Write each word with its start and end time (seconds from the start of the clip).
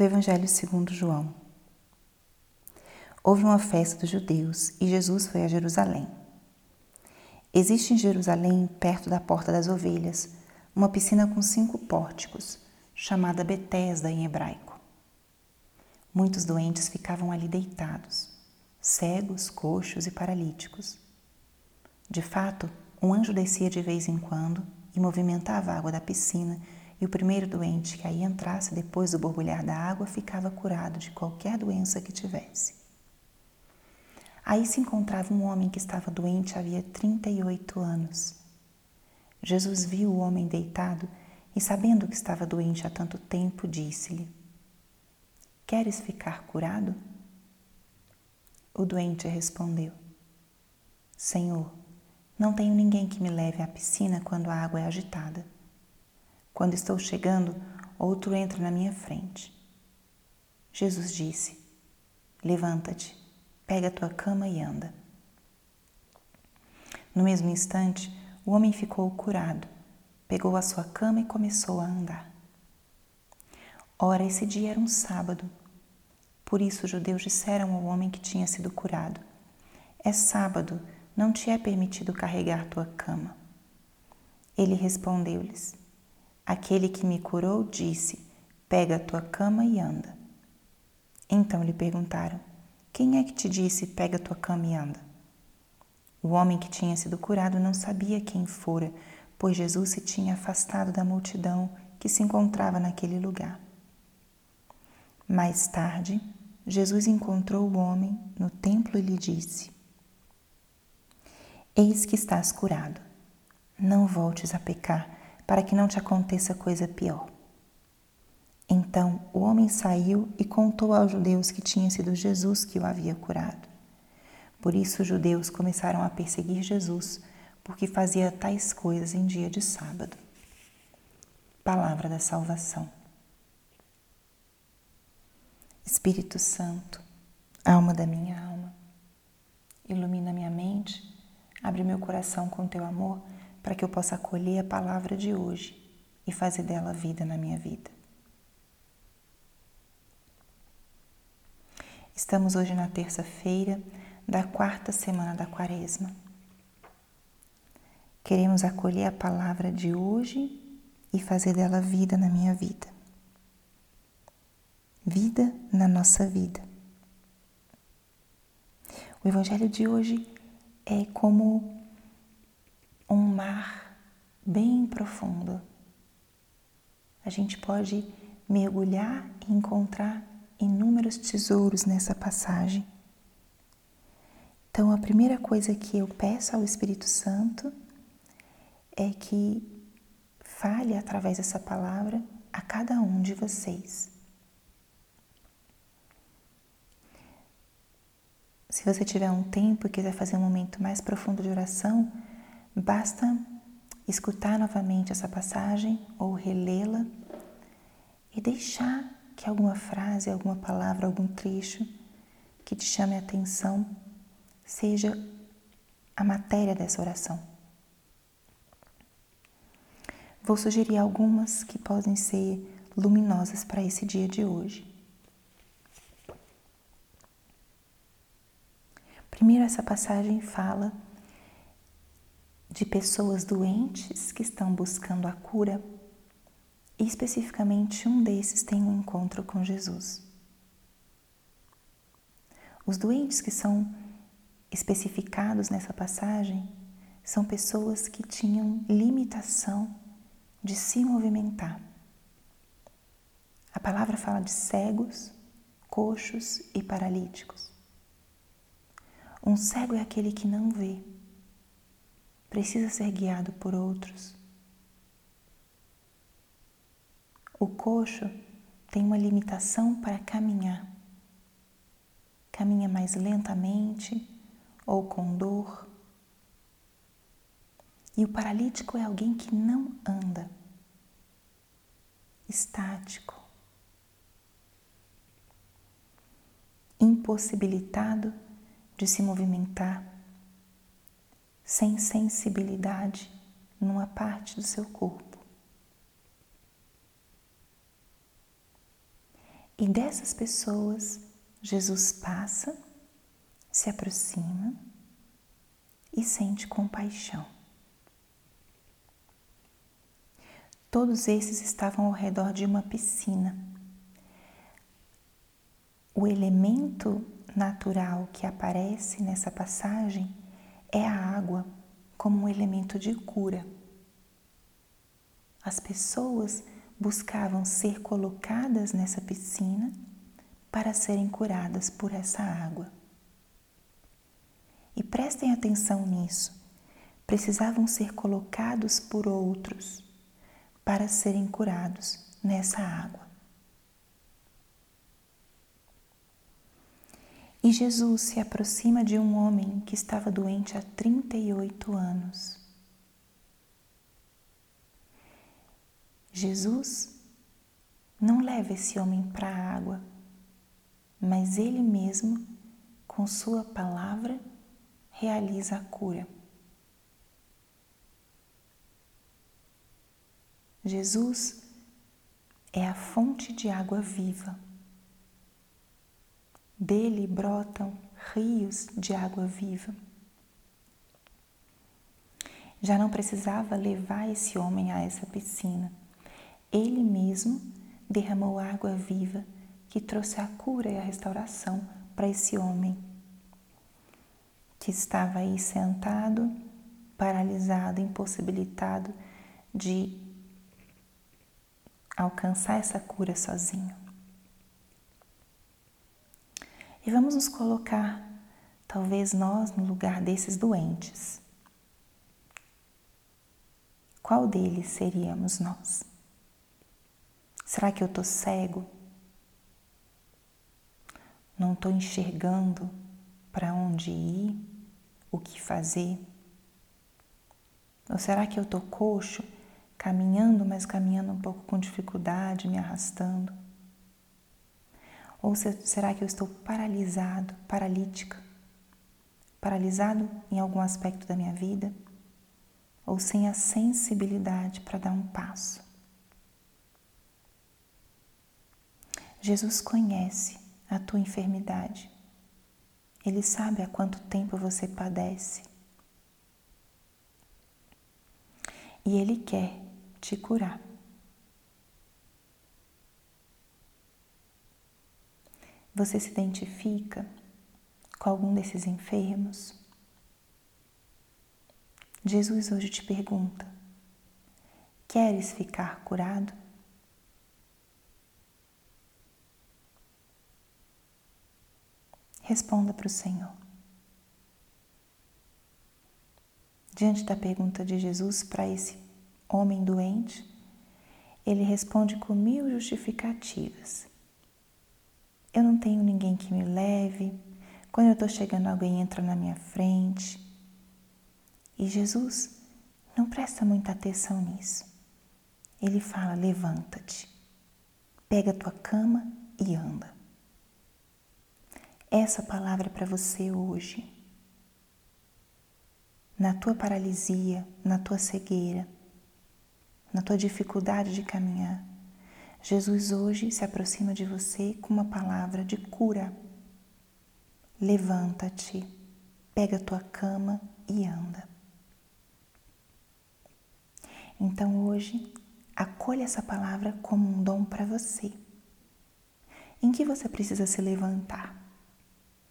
do 0.00 0.04
Evangelho 0.04 0.48
segundo 0.48 0.94
João. 0.94 1.34
Houve 3.22 3.44
uma 3.44 3.58
festa 3.58 4.00
dos 4.00 4.08
judeus 4.08 4.72
e 4.80 4.88
Jesus 4.88 5.26
foi 5.26 5.44
a 5.44 5.46
Jerusalém. 5.48 6.08
Existe 7.52 7.92
em 7.92 7.98
Jerusalém, 7.98 8.66
perto 8.80 9.10
da 9.10 9.20
Porta 9.20 9.52
das 9.52 9.68
Ovelhas, 9.68 10.30
uma 10.74 10.88
piscina 10.88 11.26
com 11.26 11.42
cinco 11.42 11.76
pórticos, 11.76 12.58
chamada 12.94 13.44
Betesda 13.44 14.10
em 14.10 14.24
hebraico. 14.24 14.80
Muitos 16.14 16.46
doentes 16.46 16.88
ficavam 16.88 17.30
ali 17.30 17.46
deitados, 17.46 18.30
cegos, 18.80 19.50
coxos 19.50 20.06
e 20.06 20.10
paralíticos. 20.10 20.98
De 22.08 22.22
fato, 22.22 22.70
um 23.02 23.12
anjo 23.12 23.34
descia 23.34 23.68
de 23.68 23.82
vez 23.82 24.08
em 24.08 24.16
quando 24.16 24.66
e 24.96 24.98
movimentava 24.98 25.72
a 25.72 25.76
água 25.76 25.92
da 25.92 26.00
piscina 26.00 26.58
e 27.00 27.06
o 27.06 27.08
primeiro 27.08 27.46
doente 27.46 27.96
que 27.96 28.06
aí 28.06 28.22
entrasse 28.22 28.74
depois 28.74 29.12
do 29.12 29.18
borbulhar 29.18 29.64
da 29.64 29.74
água 29.74 30.06
ficava 30.06 30.50
curado 30.50 30.98
de 30.98 31.10
qualquer 31.10 31.56
doença 31.56 32.00
que 32.00 32.12
tivesse. 32.12 32.74
Aí 34.44 34.66
se 34.66 34.80
encontrava 34.80 35.32
um 35.32 35.44
homem 35.44 35.70
que 35.70 35.78
estava 35.78 36.10
doente 36.10 36.58
havia 36.58 36.82
38 36.82 37.80
anos. 37.80 38.34
Jesus 39.42 39.84
viu 39.84 40.10
o 40.10 40.18
homem 40.18 40.46
deitado 40.46 41.08
e, 41.56 41.60
sabendo 41.60 42.06
que 42.06 42.14
estava 42.14 42.44
doente 42.44 42.86
há 42.86 42.90
tanto 42.90 43.16
tempo, 43.16 43.66
disse-lhe: 43.66 44.28
Queres 45.66 46.00
ficar 46.00 46.42
curado? 46.46 46.94
O 48.74 48.84
doente 48.84 49.26
respondeu: 49.28 49.92
Senhor, 51.16 51.72
não 52.38 52.52
tenho 52.52 52.74
ninguém 52.74 53.06
que 53.08 53.22
me 53.22 53.30
leve 53.30 53.62
à 53.62 53.68
piscina 53.68 54.20
quando 54.20 54.50
a 54.50 54.54
água 54.54 54.80
é 54.80 54.86
agitada. 54.86 55.44
Quando 56.52 56.74
estou 56.74 56.98
chegando, 56.98 57.54
outro 57.98 58.34
entra 58.34 58.58
na 58.58 58.70
minha 58.70 58.92
frente. 58.92 59.52
Jesus 60.72 61.14
disse: 61.14 61.58
Levanta-te, 62.42 63.16
pega 63.66 63.88
a 63.88 63.90
tua 63.90 64.08
cama 64.08 64.48
e 64.48 64.60
anda. 64.60 64.94
No 67.14 67.24
mesmo 67.24 67.50
instante, 67.50 68.14
o 68.46 68.52
homem 68.52 68.72
ficou 68.72 69.10
curado, 69.10 69.66
pegou 70.26 70.56
a 70.56 70.62
sua 70.62 70.84
cama 70.84 71.20
e 71.20 71.24
começou 71.24 71.80
a 71.80 71.84
andar. 71.84 72.30
Ora, 73.98 74.24
esse 74.24 74.46
dia 74.46 74.70
era 74.70 74.80
um 74.80 74.86
sábado. 74.86 75.44
Por 76.44 76.62
isso 76.62 76.84
os 76.84 76.90
judeus 76.90 77.22
disseram 77.22 77.74
ao 77.74 77.84
homem 77.84 78.10
que 78.10 78.18
tinha 78.18 78.46
sido 78.46 78.70
curado: 78.70 79.20
É 80.02 80.12
sábado, 80.12 80.80
não 81.16 81.32
te 81.32 81.50
é 81.50 81.58
permitido 81.58 82.12
carregar 82.12 82.66
tua 82.68 82.86
cama. 82.96 83.36
Ele 84.56 84.74
respondeu-lhes: 84.74 85.74
Aquele 86.50 86.88
que 86.88 87.06
me 87.06 87.20
curou 87.20 87.62
disse: 87.62 88.18
Pega 88.68 88.96
a 88.96 88.98
tua 88.98 89.22
cama 89.22 89.64
e 89.64 89.78
anda. 89.78 90.16
Então 91.30 91.62
lhe 91.62 91.72
perguntaram: 91.72 92.40
Quem 92.92 93.20
é 93.20 93.22
que 93.22 93.32
te 93.32 93.48
disse: 93.48 93.86
Pega 93.86 94.16
a 94.16 94.18
tua 94.18 94.34
cama 94.34 94.66
e 94.66 94.74
anda? 94.74 94.98
O 96.20 96.30
homem 96.30 96.58
que 96.58 96.68
tinha 96.68 96.96
sido 96.96 97.16
curado 97.16 97.60
não 97.60 97.72
sabia 97.72 98.20
quem 98.20 98.46
fora, 98.46 98.92
pois 99.38 99.56
Jesus 99.56 99.90
se 99.90 100.00
tinha 100.00 100.34
afastado 100.34 100.90
da 100.90 101.04
multidão 101.04 101.70
que 102.00 102.08
se 102.08 102.20
encontrava 102.20 102.80
naquele 102.80 103.20
lugar. 103.20 103.60
Mais 105.28 105.68
tarde, 105.68 106.20
Jesus 106.66 107.06
encontrou 107.06 107.70
o 107.70 107.76
homem 107.76 108.18
no 108.36 108.50
templo 108.50 108.98
e 108.98 109.02
lhe 109.02 109.16
disse: 109.16 109.70
Eis 111.76 112.04
que 112.04 112.16
estás 112.16 112.50
curado. 112.50 113.00
Não 113.78 114.04
voltes 114.04 114.52
a 114.52 114.58
pecar 114.58 115.19
para 115.50 115.64
que 115.64 115.74
não 115.74 115.88
te 115.88 115.98
aconteça 115.98 116.54
coisa 116.54 116.86
pior. 116.86 117.28
Então 118.68 119.28
o 119.32 119.40
homem 119.40 119.68
saiu 119.68 120.32
e 120.38 120.44
contou 120.44 120.94
aos 120.94 121.10
judeus 121.10 121.50
que 121.50 121.60
tinha 121.60 121.90
sido 121.90 122.14
Jesus 122.14 122.64
que 122.64 122.78
o 122.78 122.86
havia 122.86 123.16
curado. 123.16 123.68
Por 124.62 124.76
isso 124.76 125.02
os 125.02 125.08
judeus 125.08 125.50
começaram 125.50 126.04
a 126.04 126.08
perseguir 126.08 126.62
Jesus, 126.62 127.20
porque 127.64 127.88
fazia 127.88 128.30
tais 128.30 128.72
coisas 128.72 129.12
em 129.12 129.26
dia 129.26 129.50
de 129.50 129.60
sábado. 129.60 130.16
Palavra 131.64 132.08
da 132.08 132.20
salvação. 132.20 132.88
Espírito 135.84 136.38
Santo, 136.38 137.02
alma 137.64 137.92
da 137.92 138.06
minha 138.06 138.40
alma, 138.40 138.72
ilumina 139.88 140.32
minha 140.32 140.48
mente, 140.48 141.12
abre 141.60 141.82
meu 141.82 141.98
coração 141.98 142.48
com 142.48 142.68
teu 142.68 142.84
amor 142.84 143.20
para 143.62 143.74
que 143.74 143.84
eu 143.84 143.88
possa 143.88 144.14
acolher 144.14 144.60
a 144.60 144.64
palavra 144.64 145.16
de 145.16 145.34
hoje 145.34 145.76
e 146.26 146.32
fazer 146.32 146.62
dela 146.62 146.92
vida 146.92 147.24
na 147.24 147.36
minha 147.36 147.58
vida. 147.58 147.90
Estamos 152.14 152.54
hoje 152.54 152.74
na 152.74 152.88
terça-feira 152.88 153.80
da 154.28 154.44
quarta 154.44 154.92
semana 154.92 155.34
da 155.34 155.46
Quaresma. 155.46 156.14
Queremos 158.22 158.62
acolher 158.62 159.06
a 159.06 159.12
palavra 159.12 159.72
de 159.72 159.94
hoje 159.94 160.60
e 161.12 161.18
fazer 161.18 161.54
dela 161.54 161.80
vida 161.80 162.16
na 162.16 162.28
minha 162.28 162.54
vida. 162.54 162.86
Vida 165.04 165.52
na 165.72 165.88
nossa 165.88 166.26
vida. 166.26 166.62
O 169.24 169.28
Evangelho 169.28 169.68
de 169.68 169.88
hoje 169.88 170.28
é 170.86 171.06
como 171.06 171.79
mar 173.40 173.96
bem 174.44 174.86
profundo. 174.86 175.62
A 177.24 177.30
gente 177.30 177.56
pode 177.56 178.04
mergulhar 178.46 179.26
e 179.48 179.52
encontrar 179.52 180.22
inúmeros 180.58 181.16
tesouros 181.16 181.86
nessa 181.86 182.14
passagem. 182.14 182.86
Então, 184.70 184.92
a 184.92 184.98
primeira 184.98 185.38
coisa 185.38 185.74
que 185.74 185.96
eu 185.96 186.06
peço 186.06 186.54
ao 186.54 186.62
Espírito 186.62 187.08
Santo 187.08 187.72
é 188.94 189.08
que 189.10 189.66
fale 190.40 190.94
através 190.94 191.38
dessa 191.38 191.58
palavra 191.58 192.22
a 192.52 192.60
cada 192.60 193.00
um 193.00 193.22
de 193.22 193.32
vocês. 193.32 194.10
Se 198.68 198.84
você 198.84 199.02
tiver 199.02 199.30
um 199.30 199.42
tempo 199.42 199.86
e 199.86 199.90
quiser 199.90 200.12
fazer 200.12 200.36
um 200.36 200.40
momento 200.40 200.82
mais 200.82 201.00
profundo 201.00 201.42
de 201.42 201.48
oração, 201.48 202.12
Basta 202.74 203.38
escutar 204.06 204.58
novamente 204.58 205.12
essa 205.12 205.28
passagem 205.28 206.04
ou 206.18 206.32
relê-la 206.32 207.06
e 208.34 208.40
deixar 208.40 209.04
que 209.36 209.48
alguma 209.48 209.74
frase, 209.74 210.30
alguma 210.30 210.56
palavra, 210.56 211.06
algum 211.06 211.26
trecho 211.26 211.86
que 212.64 212.76
te 212.76 212.84
chame 212.84 213.14
a 213.14 213.18
atenção 213.18 213.86
seja 214.64 215.12
a 216.16 216.22
matéria 216.22 216.74
dessa 216.74 217.00
oração. 217.00 217.42
Vou 220.42 220.56
sugerir 220.56 220.96
algumas 220.96 221.64
que 221.64 221.78
podem 221.78 222.16
ser 222.16 222.64
luminosas 222.96 223.64
para 223.64 223.82
esse 223.82 224.06
dia 224.06 224.28
de 224.28 224.44
hoje. 224.44 224.86
Primeiro, 229.30 229.64
essa 229.64 229.82
passagem 229.82 230.40
fala 230.40 230.92
de 232.70 232.84
pessoas 232.84 233.44
doentes 233.44 234.30
que 234.30 234.42
estão 234.42 234.72
buscando 234.72 235.26
a 235.26 235.32
cura 235.32 235.82
e 236.98 237.04
especificamente 237.04 238.08
um 238.08 238.22
desses 238.22 238.62
tem 238.62 238.82
um 238.82 239.00
encontro 239.00 239.42
com 239.42 239.64
Jesus. 239.64 240.22
Os 242.86 242.96
doentes 242.96 243.40
que 243.40 243.50
são 243.50 243.92
especificados 244.70 245.68
nessa 245.68 245.92
passagem 245.92 246.68
são 247.24 247.44
pessoas 247.44 248.06
que 248.06 248.22
tinham 248.22 248.84
limitação 248.88 249.94
de 250.62 250.76
se 250.76 251.04
movimentar. 251.04 251.80
A 253.72 253.80
palavra 253.80 254.16
fala 254.16 254.40
de 254.40 254.50
cegos, 254.50 255.32
coxos 255.88 256.62
e 256.74 256.82
paralíticos. 256.82 257.70
Um 259.44 259.56
cego 259.56 259.94
é 259.94 260.00
aquele 260.00 260.32
que 260.32 260.46
não 260.46 260.70
vê 260.70 261.02
precisa 262.50 262.90
ser 262.90 263.10
guiado 263.12 263.52
por 263.52 263.74
outros. 263.74 264.34
O 267.58 267.68
coxo 267.68 268.28
tem 268.90 269.04
uma 269.04 269.16
limitação 269.16 270.00
para 270.00 270.18
caminhar. 270.18 270.90
Caminha 272.50 272.88
mais 272.88 273.14
lentamente 273.14 274.28
ou 274.84 275.06
com 275.06 275.36
dor. 275.36 275.88
E 278.16 278.24
o 278.24 278.28
paralítico 278.28 278.98
é 278.98 279.04
alguém 279.04 279.34
que 279.34 279.54
não 279.54 279.94
anda, 280.04 280.50
estático, 282.48 283.40
impossibilitado 286.98 288.34
de 288.96 289.06
se 289.06 289.22
movimentar 289.22 290.19
sem 291.70 291.98
sensibilidade 291.98 293.30
numa 293.80 294.04
parte 294.08 294.56
do 294.56 294.62
seu 294.62 294.84
corpo. 294.86 295.38
E 299.78 299.88
dessas 299.88 300.34
pessoas, 300.34 301.20
Jesus 301.62 302.10
passa, 302.10 302.76
se 303.70 303.88
aproxima 303.88 304.74
e 306.12 306.24
sente 306.24 306.66
compaixão. 306.66 307.46
Todos 310.90 311.28
esses 311.28 311.62
estavam 311.62 312.06
ao 312.06 312.12
redor 312.12 312.52
de 312.52 312.64
uma 312.64 312.82
piscina. 312.82 313.56
O 316.12 316.26
elemento 316.26 317.24
natural 317.54 318.28
que 318.32 318.44
aparece 318.44 319.22
nessa 319.22 319.52
passagem 319.52 320.39
é 320.92 321.06
a 321.06 321.36
água 321.36 321.66
como 322.16 322.44
um 322.44 322.48
elemento 322.48 322.98
de 322.98 323.14
cura. 323.14 323.66
As 325.62 325.78
pessoas 325.78 326.62
buscavam 326.98 327.64
ser 327.64 328.00
colocadas 328.00 328.92
nessa 328.92 329.20
piscina 329.20 329.92
para 330.70 330.92
serem 330.92 331.28
curadas 331.28 331.88
por 331.90 332.12
essa 332.12 332.42
água. 332.42 332.92
E 334.94 335.02
prestem 335.02 335.52
atenção 335.52 336.04
nisso, 336.06 336.60
precisavam 337.26 337.86
ser 337.86 338.12
colocados 338.12 339.00
por 339.00 339.26
outros 339.26 340.04
para 340.84 341.08
serem 341.08 341.46
curados 341.46 342.18
nessa 342.42 342.80
água. 342.80 343.29
E 347.62 347.72
Jesus 347.72 348.22
se 348.22 348.40
aproxima 348.40 349.04
de 349.04 349.18
um 349.18 349.36
homem 349.36 349.80
que 349.80 349.94
estava 349.94 350.30
doente 350.30 350.78
há 350.78 350.82
38 350.82 351.92
anos. 351.92 352.58
Jesus 356.32 357.20
não 358.20 358.40
leva 358.40 358.72
esse 358.72 358.98
homem 358.98 359.22
para 359.30 359.48
a 359.48 359.74
água, 359.74 360.00
mas 361.20 361.58
ele 361.58 361.80
mesmo, 361.80 362.46
com 363.06 363.26
sua 363.26 363.62
palavra, 363.62 364.40
realiza 365.10 365.76
a 365.76 365.84
cura. 365.84 366.26
Jesus 370.82 371.62
é 372.72 372.86
a 372.86 372.94
fonte 372.94 373.52
de 373.52 373.68
água 373.68 374.00
viva. 374.00 374.58
Dele 376.82 377.26
brotam 377.26 377.92
rios 378.32 378.88
de 378.96 379.12
água 379.12 379.46
viva. 379.46 379.94
Já 382.80 382.96
não 382.96 383.10
precisava 383.10 383.76
levar 383.76 384.30
esse 384.30 384.56
homem 384.56 384.90
a 384.90 385.00
essa 385.02 385.26
piscina. 385.26 385.92
Ele 386.72 387.02
mesmo 387.02 387.60
derramou 388.08 388.58
água 388.58 388.96
viva 388.96 389.44
que 389.90 390.00
trouxe 390.00 390.40
a 390.40 390.46
cura 390.46 390.90
e 390.90 390.96
a 390.96 391.02
restauração 391.02 391.86
para 392.16 392.26
esse 392.26 392.56
homem 392.56 392.96
que 394.78 394.90
estava 394.90 395.40
aí 395.40 395.58
sentado, 395.58 396.50
paralisado, 397.18 398.00
impossibilitado 398.00 399.12
de 399.74 400.18
alcançar 402.16 402.78
essa 402.78 402.98
cura 402.98 403.36
sozinho. 403.36 403.99
E 407.06 407.10
vamos 407.10 407.34
nos 407.34 407.48
colocar, 407.48 408.22
talvez 408.86 409.32
nós, 409.32 409.74
no 409.74 409.84
lugar 409.84 410.20
desses 410.20 410.56
doentes. 410.56 411.40
Qual 414.22 414.46
deles 414.46 414.88
seríamos 414.88 415.58
nós? 415.58 416.04
Será 417.64 417.90
que 417.90 418.02
eu 418.02 418.06
estou 418.06 418.22
cego? 418.22 418.84
Não 421.58 421.72
estou 421.72 421.90
enxergando 421.90 422.90
para 423.50 423.72
onde 423.72 424.10
ir, 424.10 424.70
o 425.30 425.38
que 425.38 425.60
fazer? 425.60 426.18
Ou 428.08 428.18
será 428.18 428.46
que 428.46 428.58
eu 428.58 428.64
estou 428.64 428.80
coxo, 428.80 429.42
caminhando, 429.96 430.64
mas 430.64 430.84
caminhando 430.84 431.32
um 431.32 431.40
pouco 431.40 431.62
com 431.62 431.78
dificuldade, 431.78 432.68
me 432.68 432.76
arrastando? 432.76 433.52
Ou 435.42 435.54
será 435.54 436.14
que 436.14 436.22
eu 436.22 436.26
estou 436.26 436.46
paralisado, 436.46 437.54
paralítica? 437.66 438.38
Paralisado 439.60 440.28
em 440.50 440.58
algum 440.58 440.80
aspecto 440.80 441.26
da 441.26 441.36
minha 441.36 441.52
vida? 441.52 441.92
Ou 443.06 443.18
sem 443.18 443.48
a 443.48 443.54
sensibilidade 443.54 444.80
para 444.82 444.98
dar 444.98 445.12
um 445.12 445.26
passo? 445.28 445.82
Jesus 449.40 449.80
conhece 449.80 450.58
a 450.88 450.98
tua 450.98 451.18
enfermidade. 451.18 452.10
Ele 453.24 453.42
sabe 453.42 453.82
há 453.82 453.86
quanto 453.86 454.20
tempo 454.22 454.56
você 454.56 454.86
padece. 454.86 455.62
E 459.04 459.16
Ele 459.16 459.36
quer 459.38 459.80
te 460.20 460.36
curar. 460.36 460.89
Você 465.94 466.20
se 466.20 466.30
identifica 466.30 467.26
com 468.18 468.30
algum 468.30 468.54
desses 468.54 468.86
enfermos? 468.86 469.78
Jesus 472.24 472.70
hoje 472.70 472.88
te 472.88 473.02
pergunta: 473.02 473.66
Queres 475.08 475.52
ficar 475.52 476.04
curado? 476.04 476.52
Responda 482.42 482.92
para 482.92 483.06
o 483.06 483.10
Senhor. 483.10 483.52
Diante 486.92 487.24
da 487.24 487.34
pergunta 487.34 487.84
de 487.84 487.98
Jesus 487.98 488.42
para 488.42 488.68
esse 488.68 488.98
homem 489.48 489.82
doente, 489.82 490.44
ele 491.46 491.62
responde 491.62 492.16
com 492.16 492.34
mil 492.34 492.68
justificativas. 492.68 494.09
Eu 495.52 495.62
não 495.62 495.78
tenho 495.78 496.02
ninguém 496.02 496.36
que 496.36 496.52
me 496.52 496.64
leve. 496.64 497.38
Quando 497.90 498.08
eu 498.08 498.12
estou 498.12 498.28
chegando, 498.28 498.68
alguém 498.68 499.00
entra 499.00 499.20
na 499.20 499.34
minha 499.34 499.56
frente. 499.56 500.38
E 501.76 501.88
Jesus 501.88 502.60
não 503.16 503.28
presta 503.28 503.64
muita 503.64 503.92
atenção 503.92 504.40
nisso. 504.40 504.84
Ele 505.82 506.00
fala: 506.00 506.34
levanta-te, 506.34 507.28
pega 508.28 508.50
a 508.50 508.54
tua 508.54 508.72
cama 508.72 509.26
e 509.58 509.74
anda. 509.74 510.14
Essa 512.10 512.42
palavra 512.42 512.88
é 512.88 512.90
para 512.90 513.06
você 513.06 513.50
hoje. 513.50 514.04
Na 516.38 516.54
tua 516.54 516.74
paralisia, 516.74 517.66
na 517.84 517.98
tua 517.98 518.18
cegueira, 518.18 518.88
na 520.12 520.22
tua 520.22 520.36
dificuldade 520.36 521.14
de 521.14 521.22
caminhar, 521.22 521.84
Jesus 522.62 523.10
hoje 523.10 523.50
se 523.50 523.64
aproxima 523.64 524.12
de 524.12 524.24
você 524.24 524.74
com 524.74 524.92
uma 524.92 525.06
palavra 525.06 525.64
de 525.64 525.76
cura. 525.76 526.32
Levanta-te, 527.80 528.86
pega 529.54 529.78
a 529.78 529.80
tua 529.80 530.00
cama 530.00 530.60
e 530.86 531.06
anda. 531.06 531.48
Então 534.38 534.84
hoje, 534.84 535.32
acolha 535.74 536.24
essa 536.24 536.42
palavra 536.42 536.92
como 537.02 537.26
um 537.26 537.42
dom 537.42 537.64
para 537.64 537.86
você. 537.86 538.32
Em 539.82 539.90
que 539.90 540.04
você 540.04 540.28
precisa 540.28 540.66
se 540.66 540.82
levantar? 540.82 541.56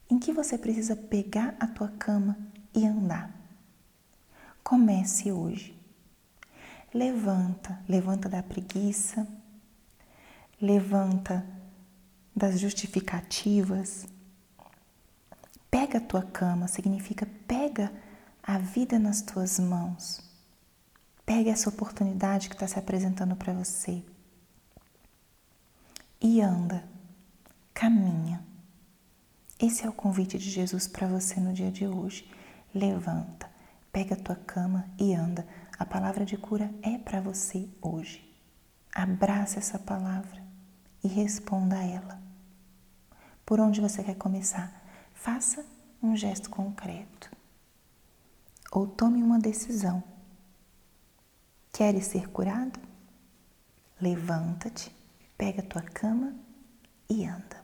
Em 0.10 0.18
que 0.18 0.34
você 0.34 0.58
precisa 0.58 0.96
pegar 0.96 1.56
a 1.60 1.68
tua 1.68 1.90
cama 1.90 2.36
e 2.74 2.86
andar? 2.86 3.32
Comece 4.64 5.32
hoje. 5.32 5.80
Levanta, 6.92 7.80
levanta 7.88 8.28
da 8.28 8.42
preguiça, 8.42 9.28
levanta 10.62 11.46
das 12.36 12.60
justificativas. 12.60 14.08
Pega 15.72 16.00
a 16.00 16.02
tua 16.02 16.24
cama, 16.24 16.68
significa 16.68 17.28
pega 17.48 17.92
a 18.42 18.58
vida 18.58 18.98
nas 19.00 19.22
tuas 19.22 19.60
mãos. 19.60 20.22
Pega 21.26 21.52
essa 21.52 21.70
oportunidade 21.70 22.50
que 22.50 22.56
está 22.56 22.68
se 22.68 22.80
apresentando 22.80 23.36
para 23.36 23.54
você. 23.54 24.04
E 26.20 26.42
anda, 26.42 26.84
caminha. 27.74 28.44
Esse 29.60 29.86
é 29.86 29.90
o 29.90 29.94
convite 29.94 30.38
de 30.38 30.50
Jesus 30.50 30.88
para 30.88 31.08
você 31.08 31.40
no 31.40 31.54
dia 31.54 31.72
de 31.72 31.86
hoje. 31.86 32.30
Levanta, 32.74 33.50
pega 33.92 34.16
a 34.16 34.18
tua 34.18 34.36
cama 34.36 34.90
e 34.98 35.14
anda. 35.14 35.48
A 35.78 35.86
palavra 35.86 36.26
de 36.26 36.36
cura 36.36 36.74
é 36.82 36.98
para 36.98 37.22
você 37.22 37.70
hoje. 37.82 38.28
Abraça 38.94 39.60
essa 39.60 39.78
palavra 39.78 40.39
e 41.04 41.08
responda 41.08 41.78
a 41.78 41.84
ela. 41.84 42.22
Por 43.46 43.60
onde 43.60 43.82
você 43.82 44.04
quer 44.04 44.16
começar? 44.16 44.72
Faça 45.14 45.66
um 46.02 46.16
gesto 46.16 46.50
concreto. 46.50 47.32
Ou 48.72 48.88
tome 48.88 49.24
uma 49.24 49.40
decisão. 49.40 50.04
Queres 51.72 52.06
ser 52.06 52.30
curado? 52.30 52.80
Levanta-te, 54.00 54.96
pega 55.38 55.62
a 55.62 55.66
tua 55.66 55.82
cama 55.82 56.34
e 57.10 57.26
anda. 57.26 57.59